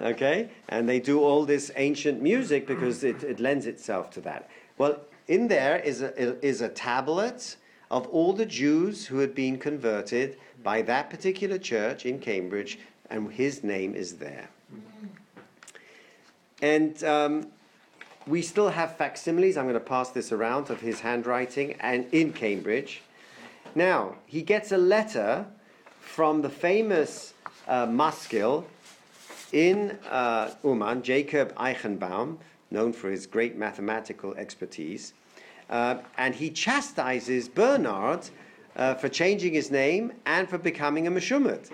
okay? 0.00 0.50
And 0.68 0.88
they 0.88 0.98
do 0.98 1.22
all 1.22 1.44
this 1.44 1.70
ancient 1.76 2.20
music 2.20 2.66
because 2.66 3.04
it, 3.04 3.22
it 3.22 3.38
lends 3.38 3.66
itself 3.66 4.10
to 4.10 4.20
that. 4.22 4.50
Well, 4.76 4.98
in 5.28 5.46
there 5.46 5.76
is 5.76 6.02
a, 6.02 6.44
is 6.44 6.62
a 6.62 6.68
tablet 6.68 7.54
of 7.92 8.06
all 8.08 8.32
the 8.32 8.46
Jews 8.46 9.06
who 9.06 9.18
had 9.18 9.34
been 9.34 9.58
converted 9.58 10.38
by 10.62 10.80
that 10.82 11.10
particular 11.10 11.58
church 11.58 12.06
in 12.06 12.18
Cambridge, 12.18 12.78
and 13.10 13.30
his 13.30 13.62
name 13.62 13.94
is 13.94 14.14
there. 14.14 14.48
And 16.62 17.04
um, 17.04 17.48
we 18.26 18.40
still 18.40 18.70
have 18.70 18.96
facsimiles. 18.96 19.58
I'm 19.58 19.64
going 19.64 19.74
to 19.74 19.80
pass 19.80 20.10
this 20.10 20.32
around 20.32 20.70
of 20.70 20.80
his 20.80 21.00
handwriting 21.00 21.74
and 21.80 22.06
in 22.12 22.32
Cambridge. 22.32 23.02
Now, 23.74 24.16
he 24.26 24.40
gets 24.40 24.72
a 24.72 24.78
letter 24.78 25.44
from 26.00 26.40
the 26.40 26.50
famous 26.50 27.34
uh, 27.68 27.86
maskil 27.86 28.64
in 29.52 29.98
uh, 30.08 30.50
Uman, 30.64 31.02
Jacob 31.02 31.54
Eichenbaum, 31.56 32.38
known 32.70 32.94
for 32.94 33.10
his 33.10 33.26
great 33.26 33.58
mathematical 33.58 34.34
expertise, 34.34 35.12
uh, 35.72 35.96
and 36.18 36.34
he 36.34 36.50
chastises 36.50 37.48
Bernard 37.48 38.28
uh, 38.76 38.94
for 38.94 39.08
changing 39.08 39.54
his 39.54 39.70
name 39.70 40.12
and 40.26 40.48
for 40.48 40.58
becoming 40.58 41.06
a 41.06 41.10
Meshumet. 41.10 41.70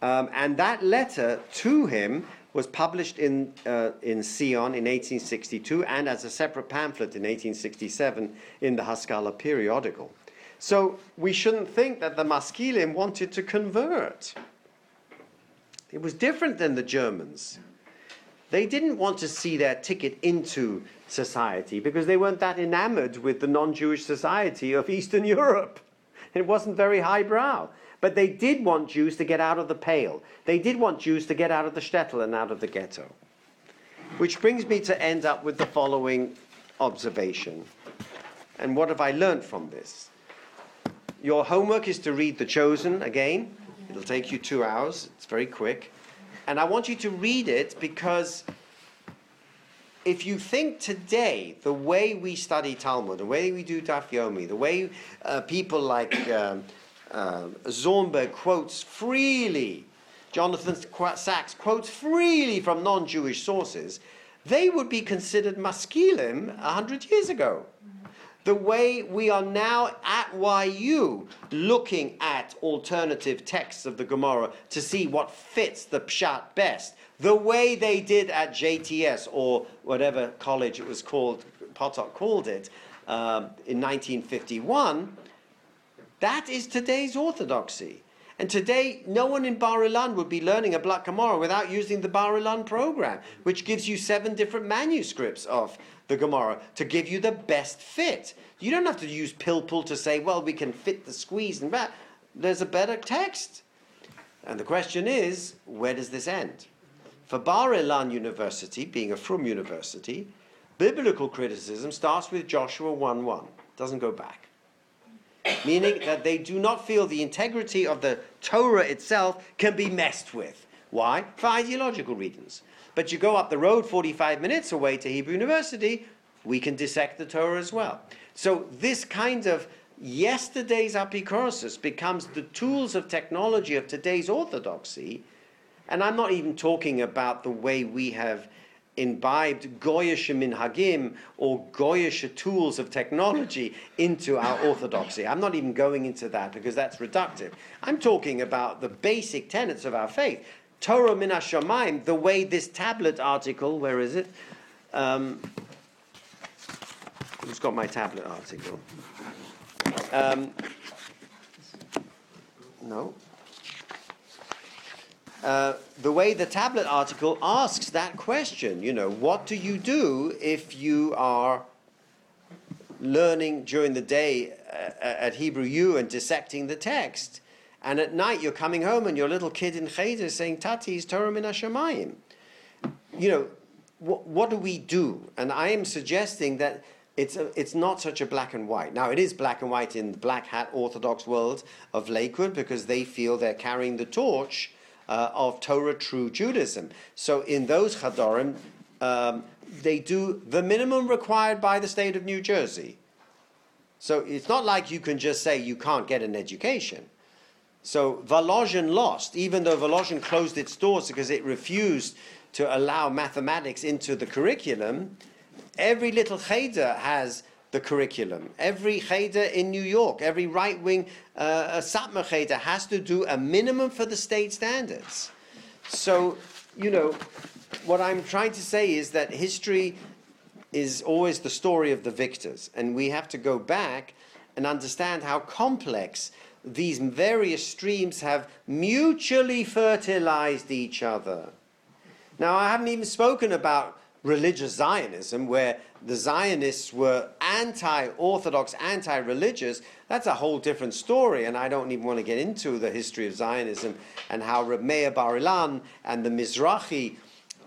Um, 0.00 0.30
and 0.32 0.56
that 0.56 0.84
letter 0.84 1.40
to 1.54 1.86
him 1.86 2.24
was 2.52 2.68
published 2.68 3.18
in, 3.18 3.52
uh, 3.66 3.90
in 4.02 4.22
Sion 4.22 4.74
in 4.74 4.84
1862 4.84 5.84
and 5.84 6.08
as 6.08 6.24
a 6.24 6.30
separate 6.30 6.68
pamphlet 6.68 7.16
in 7.16 7.22
1867 7.22 8.34
in 8.60 8.76
the 8.76 8.84
Haskalah 8.84 9.32
periodical. 9.32 10.10
So 10.58 10.98
we 11.18 11.32
shouldn't 11.32 11.68
think 11.68 12.00
that 12.00 12.16
the 12.16 12.24
Maskilim 12.24 12.94
wanted 12.94 13.32
to 13.32 13.42
convert. 13.42 14.34
It 15.90 16.00
was 16.00 16.14
different 16.14 16.58
than 16.58 16.76
the 16.76 16.82
Germans. 16.82 17.58
They 18.50 18.66
didn't 18.66 18.96
want 18.96 19.18
to 19.18 19.28
see 19.28 19.56
their 19.56 19.74
ticket 19.74 20.18
into 20.22 20.82
society 21.08 21.80
because 21.80 22.06
they 22.06 22.16
weren't 22.16 22.40
that 22.40 22.58
enamored 22.58 23.18
with 23.18 23.40
the 23.40 23.46
non 23.46 23.72
Jewish 23.72 24.04
society 24.04 24.72
of 24.72 24.90
Eastern 24.90 25.24
Europe. 25.36 25.80
It 26.34 26.46
wasn't 26.46 26.76
very 26.76 27.00
highbrow. 27.00 27.68
But 28.00 28.14
they 28.14 28.28
did 28.28 28.64
want 28.64 28.90
Jews 28.90 29.16
to 29.16 29.24
get 29.24 29.40
out 29.40 29.58
of 29.58 29.68
the 29.68 29.74
pale. 29.74 30.22
They 30.44 30.58
did 30.58 30.78
want 30.78 31.00
Jews 31.00 31.26
to 31.26 31.34
get 31.34 31.50
out 31.50 31.64
of 31.64 31.74
the 31.74 31.80
shtetl 31.80 32.22
and 32.22 32.34
out 32.34 32.50
of 32.50 32.60
the 32.60 32.66
ghetto. 32.66 33.10
Which 34.18 34.40
brings 34.40 34.66
me 34.66 34.80
to 34.80 35.02
end 35.02 35.24
up 35.24 35.42
with 35.44 35.58
the 35.58 35.66
following 35.66 36.36
observation. 36.78 37.64
And 38.58 38.76
what 38.76 38.90
have 38.90 39.00
I 39.00 39.12
learned 39.12 39.44
from 39.44 39.70
this? 39.70 40.10
Your 41.22 41.44
homework 41.44 41.88
is 41.88 41.98
to 42.00 42.12
read 42.12 42.38
The 42.38 42.44
Chosen 42.44 43.02
again. 43.02 43.54
It'll 43.88 44.02
take 44.02 44.30
you 44.30 44.38
two 44.38 44.62
hours, 44.62 45.08
it's 45.16 45.26
very 45.26 45.46
quick. 45.46 45.92
And 46.46 46.60
I 46.60 46.64
want 46.64 46.88
you 46.88 46.96
to 46.96 47.10
read 47.10 47.48
it 47.48 47.76
because 47.80 48.44
if 50.06 50.24
you 50.24 50.38
think 50.38 50.78
today, 50.78 51.56
the 51.62 51.72
way 51.72 52.14
we 52.14 52.36
study 52.36 52.76
Talmud, 52.76 53.18
the 53.18 53.26
way 53.26 53.50
we 53.50 53.64
do 53.64 53.82
Daf 53.82 54.08
Yomi, 54.10 54.46
the 54.46 54.54
way 54.54 54.88
uh, 55.24 55.40
people 55.40 55.80
like 55.80 56.14
um, 56.30 56.62
uh, 57.10 57.48
Zornberg 57.64 58.30
quotes 58.30 58.84
freely, 58.84 59.84
Jonathan 60.30 60.76
Sacks 61.16 61.54
quotes 61.54 61.90
freely 61.90 62.60
from 62.60 62.84
non 62.84 63.04
Jewish 63.04 63.42
sources, 63.42 63.98
they 64.44 64.70
would 64.70 64.88
be 64.88 65.00
considered 65.00 65.56
maskilim 65.56 66.56
100 66.56 67.10
years 67.10 67.28
ago. 67.28 67.66
The 68.46 68.54
way 68.54 69.02
we 69.02 69.28
are 69.28 69.42
now 69.42 69.96
at 70.04 70.32
YU 70.32 71.26
looking 71.50 72.16
at 72.20 72.54
alternative 72.62 73.44
texts 73.44 73.86
of 73.86 73.96
the 73.96 74.04
Gemara 74.04 74.52
to 74.70 74.80
see 74.80 75.08
what 75.08 75.32
fits 75.32 75.84
the 75.84 75.98
Pshat 75.98 76.54
best, 76.54 76.94
the 77.18 77.34
way 77.34 77.74
they 77.74 78.00
did 78.00 78.30
at 78.30 78.52
JTS 78.52 79.26
or 79.32 79.66
whatever 79.82 80.28
college 80.38 80.78
it 80.78 80.86
was 80.86 81.02
called, 81.02 81.44
Potok 81.74 82.14
called 82.14 82.46
it, 82.46 82.70
um, 83.08 83.46
in 83.66 83.80
1951, 83.80 85.16
that 86.20 86.48
is 86.48 86.68
today's 86.68 87.16
orthodoxy. 87.16 88.04
And 88.38 88.50
today, 88.50 89.02
no 89.06 89.24
one 89.24 89.46
in 89.46 89.58
Bar 89.58 89.80
Ilan 89.80 90.14
would 90.14 90.28
be 90.28 90.42
learning 90.42 90.74
a 90.74 90.78
Black 90.78 91.06
Gemara 91.06 91.38
without 91.38 91.70
using 91.70 92.02
the 92.02 92.08
Bar 92.08 92.34
Ilan 92.34 92.66
program, 92.66 93.20
which 93.44 93.64
gives 93.64 93.88
you 93.88 93.96
seven 93.96 94.34
different 94.34 94.66
manuscripts 94.66 95.46
of 95.46 95.78
the 96.08 96.18
Gemara 96.18 96.60
to 96.74 96.84
give 96.84 97.08
you 97.08 97.18
the 97.18 97.32
best 97.32 97.80
fit. 97.80 98.34
You 98.58 98.70
don't 98.70 98.84
have 98.84 98.98
to 98.98 99.06
use 99.06 99.32
Pilpul 99.32 99.86
to 99.86 99.96
say, 99.96 100.20
well, 100.20 100.42
we 100.42 100.52
can 100.52 100.72
fit 100.72 101.06
the 101.06 101.14
squeeze 101.14 101.62
and 101.62 101.72
that. 101.72 101.92
There's 102.34 102.60
a 102.60 102.66
better 102.66 102.98
text. 102.98 103.62
And 104.44 104.60
the 104.60 104.64
question 104.64 105.08
is, 105.08 105.54
where 105.64 105.94
does 105.94 106.10
this 106.10 106.28
end? 106.28 106.66
For 107.24 107.38
Bar 107.38 107.70
Ilan 107.70 108.12
University, 108.12 108.84
being 108.84 109.12
a 109.12 109.16
Frum 109.16 109.46
university, 109.46 110.28
biblical 110.76 111.28
criticism 111.28 111.90
starts 111.90 112.30
with 112.30 112.46
Joshua 112.46 112.92
1 112.92 113.24
1, 113.24 113.46
doesn't 113.78 113.98
go 113.98 114.12
back 114.12 114.46
meaning 115.64 116.00
that 116.00 116.24
they 116.24 116.38
do 116.38 116.58
not 116.58 116.86
feel 116.86 117.06
the 117.06 117.22
integrity 117.22 117.86
of 117.86 118.00
the 118.00 118.18
Torah 118.40 118.84
itself 118.84 119.46
can 119.58 119.76
be 119.76 119.88
messed 119.88 120.34
with. 120.34 120.66
Why? 120.90 121.24
For 121.36 121.48
ideological 121.48 122.14
reasons. 122.14 122.62
But 122.94 123.12
you 123.12 123.18
go 123.18 123.36
up 123.36 123.50
the 123.50 123.58
road 123.58 123.86
45 123.86 124.40
minutes 124.40 124.72
away 124.72 124.96
to 124.98 125.08
Hebrew 125.08 125.34
University, 125.34 126.06
we 126.44 126.60
can 126.60 126.76
dissect 126.76 127.18
the 127.18 127.26
Torah 127.26 127.58
as 127.58 127.72
well. 127.72 128.00
So 128.34 128.66
this 128.70 129.04
kind 129.04 129.46
of 129.46 129.66
yesterday's 130.00 130.94
apikoros 130.94 131.80
becomes 131.80 132.26
the 132.26 132.42
tools 132.42 132.94
of 132.94 133.08
technology 133.08 133.74
of 133.74 133.86
today's 133.86 134.28
orthodoxy, 134.28 135.24
and 135.88 136.02
I'm 136.02 136.16
not 136.16 136.32
even 136.32 136.56
talking 136.56 137.02
about 137.02 137.42
the 137.42 137.50
way 137.50 137.84
we 137.84 138.10
have 138.12 138.48
imbibed 138.96 139.80
goyish 139.80 140.34
minhagim 140.34 141.14
or 141.36 141.64
goyish 141.72 142.34
tools 142.34 142.78
of 142.78 142.90
technology 142.90 143.74
into 143.98 144.38
our 144.38 144.58
orthodoxy. 144.60 145.26
I'm 145.26 145.40
not 145.40 145.54
even 145.54 145.72
going 145.72 146.06
into 146.06 146.28
that 146.30 146.52
because 146.52 146.74
that's 146.74 146.96
reductive. 146.96 147.52
I'm 147.82 147.98
talking 147.98 148.42
about 148.42 148.80
the 148.80 148.88
basic 148.88 149.48
tenets 149.50 149.84
of 149.84 149.94
our 149.94 150.08
faith. 150.08 150.46
Torah 150.80 151.16
min 151.16 151.30
hashamayim, 151.30 152.04
the 152.04 152.14
way 152.14 152.44
this 152.44 152.68
tablet 152.68 153.18
article, 153.20 153.78
where 153.78 154.00
is 154.00 154.14
it? 154.16 154.28
Um, 154.92 155.40
who's 157.44 157.58
got 157.58 157.74
my 157.74 157.86
tablet 157.86 158.26
article? 158.26 158.78
Um, 160.12 160.52
no. 162.82 163.14
Uh, 165.46 165.74
the 166.02 166.10
way 166.10 166.34
the 166.34 166.44
tablet 166.44 166.88
article 166.88 167.38
asks 167.40 167.90
that 167.90 168.16
question, 168.16 168.82
you 168.82 168.92
know, 168.92 169.08
what 169.08 169.46
do 169.46 169.54
you 169.54 169.78
do 169.78 170.34
if 170.40 170.76
you 170.76 171.14
are 171.16 171.62
learning 173.00 173.62
during 173.62 173.92
the 173.92 174.00
day 174.00 174.50
uh, 174.72 174.90
at 175.04 175.36
Hebrew 175.36 175.62
U 175.62 175.98
and 175.98 176.10
dissecting 176.10 176.66
the 176.66 176.74
text, 176.74 177.42
and 177.84 178.00
at 178.00 178.12
night 178.12 178.42
you're 178.42 178.50
coming 178.50 178.82
home 178.82 179.06
and 179.06 179.16
your 179.16 179.28
little 179.28 179.48
kid 179.48 179.76
in 179.76 179.86
Cheder 179.86 180.24
is 180.24 180.34
saying, 180.34 180.56
Tati 180.56 180.96
is 180.96 181.04
Torah 181.04 181.30
min 181.30 181.44
hashamayim. 181.44 182.14
You 183.16 183.28
know, 183.28 183.46
what, 184.00 184.26
what 184.26 184.50
do 184.50 184.56
we 184.56 184.78
do? 184.78 185.30
And 185.36 185.52
I 185.52 185.68
am 185.68 185.84
suggesting 185.84 186.58
that 186.58 186.82
it's, 187.16 187.36
a, 187.36 187.52
it's 187.56 187.72
not 187.72 188.00
such 188.00 188.20
a 188.20 188.26
black 188.26 188.52
and 188.52 188.66
white. 188.66 188.92
Now, 188.94 189.10
it 189.10 189.20
is 189.20 189.32
black 189.32 189.62
and 189.62 189.70
white 189.70 189.94
in 189.94 190.10
the 190.10 190.18
black 190.18 190.48
hat 190.48 190.70
Orthodox 190.72 191.24
world 191.24 191.62
of 191.94 192.08
Lakewood 192.08 192.52
because 192.52 192.86
they 192.86 193.04
feel 193.04 193.36
they're 193.36 193.54
carrying 193.54 193.96
the 193.96 194.04
torch 194.04 194.72
uh, 195.08 195.30
of 195.34 195.60
Torah 195.60 195.94
true 195.94 196.30
Judaism. 196.30 196.90
So, 197.14 197.42
in 197.42 197.66
those 197.66 197.96
Chadorim, 197.96 198.54
um, 199.00 199.44
they 199.82 199.98
do 199.98 200.42
the 200.48 200.62
minimum 200.62 201.08
required 201.08 201.60
by 201.60 201.78
the 201.78 201.88
state 201.88 202.16
of 202.16 202.24
New 202.24 202.40
Jersey. 202.40 202.98
So, 203.98 204.20
it's 204.20 204.48
not 204.48 204.64
like 204.64 204.90
you 204.90 205.00
can 205.00 205.18
just 205.18 205.42
say 205.42 205.58
you 205.58 205.76
can't 205.76 206.06
get 206.06 206.22
an 206.22 206.36
education. 206.36 207.06
So, 207.82 208.24
Volozhin 208.26 208.92
lost, 208.92 209.36
even 209.36 209.64
though 209.64 209.76
Volozhin 209.76 210.20
closed 210.20 210.58
its 210.58 210.76
doors 210.76 211.08
because 211.08 211.30
it 211.30 211.44
refused 211.44 212.16
to 212.52 212.76
allow 212.76 213.08
mathematics 213.08 213.84
into 213.84 214.16
the 214.16 214.26
curriculum 214.26 215.16
Every 215.78 216.10
little 216.10 216.38
cheder 216.38 216.94
has 216.94 217.42
the 217.70 217.80
curriculum. 217.80 218.50
Every 218.58 219.00
cheder 219.00 219.42
in 219.42 219.70
New 219.70 219.82
York, 219.82 220.22
every 220.22 220.46
right 220.46 220.80
wing 220.80 221.06
uh, 221.36 221.78
Satmar 221.78 222.28
cheder 222.28 222.56
has 222.56 222.86
to 222.86 222.98
do 222.98 223.26
a 223.26 223.36
minimum 223.36 223.90
for 223.90 224.06
the 224.06 224.16
state 224.16 224.52
standards. 224.52 225.30
So, 225.88 226.38
you 226.76 226.90
know, 226.90 227.12
what 227.84 228.00
I'm 228.00 228.22
trying 228.24 228.52
to 228.52 228.62
say 228.62 228.94
is 228.94 229.10
that 229.10 229.32
history 229.32 229.96
is 230.72 231.02
always 231.02 231.40
the 231.40 231.50
story 231.50 231.92
of 231.92 232.02
the 232.02 232.10
victors, 232.10 232.70
and 232.74 232.94
we 232.94 233.10
have 233.10 233.28
to 233.28 233.38
go 233.38 233.58
back 233.58 234.14
and 234.56 234.66
understand 234.66 235.22
how 235.22 235.38
complex 235.40 236.32
these 236.64 236.98
various 236.98 237.64
streams 237.64 238.20
have 238.20 238.48
mutually 238.66 239.62
fertilized 239.64 240.70
each 240.70 241.02
other. 241.02 241.50
Now, 242.38 242.56
I 242.56 242.68
haven't 242.68 242.88
even 242.88 243.04
spoken 243.04 243.52
about 243.52 243.98
religious 244.26 244.74
Zionism, 244.74 245.46
where 245.46 245.78
the 246.04 246.16
Zionists 246.16 246.92
were 246.92 247.28
anti 247.40 248.08
Orthodox, 248.18 248.74
anti 248.74 249.16
religious, 249.18 249.80
that's 250.08 250.26
a 250.26 250.34
whole 250.34 250.58
different 250.58 250.94
story. 250.94 251.44
And 251.44 251.56
I 251.56 251.68
don't 251.68 251.90
even 251.92 252.04
want 252.04 252.18
to 252.18 252.22
get 252.22 252.38
into 252.38 252.78
the 252.78 252.90
history 252.90 253.26
of 253.26 253.34
Zionism 253.34 253.94
and 254.28 254.42
how 254.42 254.62
Reb 254.64 255.14
Bar 255.14 255.38
Ilan 255.38 255.80
and 256.04 256.24
the 256.24 256.30
Mizrahi 256.30 257.16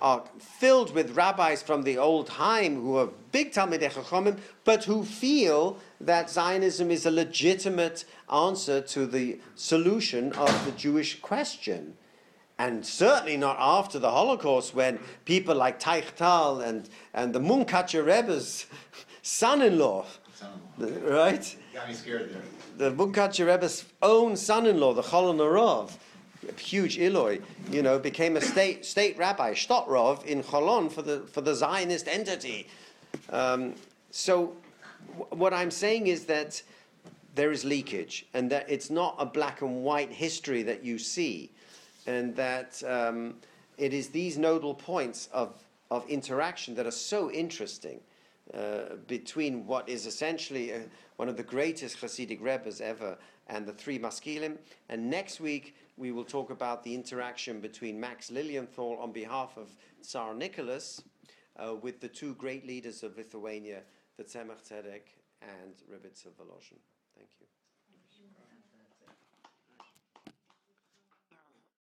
are 0.02 0.24
filled 0.40 0.94
with 0.94 1.16
rabbis 1.16 1.62
from 1.62 1.84
the 1.84 1.98
old 1.98 2.28
time 2.28 2.76
who 2.76 2.96
are 2.96 3.10
big 3.32 3.52
Talmidei 3.52 3.92
Chachamim, 3.92 4.38
but 4.64 4.86
who 4.86 5.04
feel 5.04 5.78
that 6.00 6.30
Zionism 6.30 6.90
is 6.90 7.06
a 7.06 7.12
legitimate 7.12 8.06
answer 8.32 8.80
to 8.82 9.06
the 9.06 9.40
solution 9.56 10.32
of 10.34 10.66
the 10.66 10.72
Jewish 10.72 11.20
question 11.20 11.96
and 12.60 12.86
certainly 12.86 13.38
not 13.38 13.56
after 13.58 13.98
the 13.98 14.12
Holocaust 14.12 14.76
when 14.76 15.00
people 15.24 15.56
like 15.56 15.80
Teichtal 15.80 16.64
and, 16.64 16.90
and 17.14 17.34
the 17.34 17.40
Munkacher 17.40 18.06
Rebbe's 18.06 18.66
son-in-law, 19.22 20.06
Son-in-law. 20.36 21.10
right? 21.10 21.56
Got 21.74 21.88
me 21.88 21.94
scared 21.94 22.34
there. 22.34 22.42
The 22.78 22.96
Munkacher 22.96 23.48
Rebbe's 23.48 23.86
own 24.02 24.36
son-in-law, 24.36 24.94
the 24.94 25.02
Cholon 25.02 25.38
Arov, 25.38 25.92
a 26.48 26.60
huge 26.60 27.00
Eloi, 27.00 27.40
you 27.72 27.82
know, 27.82 27.98
became 27.98 28.36
a 28.36 28.42
state, 28.42 28.86
state 28.86 29.18
rabbi, 29.18 29.54
Shtotrov, 29.54 30.26
in 30.26 30.44
Cholon 30.44 30.92
for 30.92 31.02
the, 31.02 31.22
for 31.32 31.40
the 31.42 31.56
Zionist 31.56 32.10
entity. 32.10 32.68
Um, 33.30 33.74
so 34.12 34.54
w- 35.18 35.28
what 35.30 35.54
I'm 35.54 35.72
saying 35.72 36.08
is 36.08 36.26
that 36.26 36.62
there 37.36 37.52
is 37.54 37.64
leakage 37.64 38.26
and 38.34 38.50
that 38.52 38.70
it's 38.70 38.90
not 38.90 39.16
a 39.18 39.26
black 39.26 39.62
and 39.62 39.84
white 39.84 40.12
history 40.12 40.62
that 40.64 40.84
you 40.84 40.98
see 41.00 41.52
and 42.10 42.36
that 42.36 42.82
um, 42.88 43.36
it 43.78 43.94
is 43.94 44.10
these 44.10 44.38
nodal 44.38 44.74
points 44.74 45.30
of, 45.32 45.54
of 45.92 46.08
interaction 46.10 46.74
that 46.76 46.88
are 46.88 46.92
so 46.92 47.32
interesting 47.32 48.00
uh, 48.54 48.96
between 49.08 49.66
what 49.68 49.88
is 49.88 50.08
essentially 50.08 50.74
uh 50.74 50.80
one 51.18 51.30
of 51.30 51.38
the 51.38 51.44
greatest 51.44 52.00
Hasidic 52.02 52.42
Rebbes 52.42 52.80
ever 52.82 53.18
and 53.48 53.66
the 53.66 53.74
three 53.74 54.00
Maskilim. 54.00 54.58
And 54.88 55.10
next 55.10 55.42
week 55.42 55.76
we 55.98 56.12
will 56.12 56.24
talk 56.24 56.50
about 56.50 56.82
the 56.82 56.96
interaction 56.96 57.60
between 57.60 58.00
Max 58.00 58.32
Lilienthal 58.32 58.98
on 59.02 59.12
behalf 59.12 59.58
of 59.58 59.68
Tsar 60.02 60.34
Nicholas 60.34 61.02
uh, 61.58 61.76
with 61.76 62.00
the 62.00 62.08
two 62.08 62.34
great 62.36 62.66
leaders 62.66 63.04
of 63.04 63.18
Lithuania, 63.18 63.82
the 64.18 64.24
Tzemach 64.24 64.64
Tzedek 64.66 65.12
and 65.42 65.76
Rebbe 65.92 66.08
Volozhin. 66.08 66.80
Thank 67.18 67.30
you. 67.42 67.59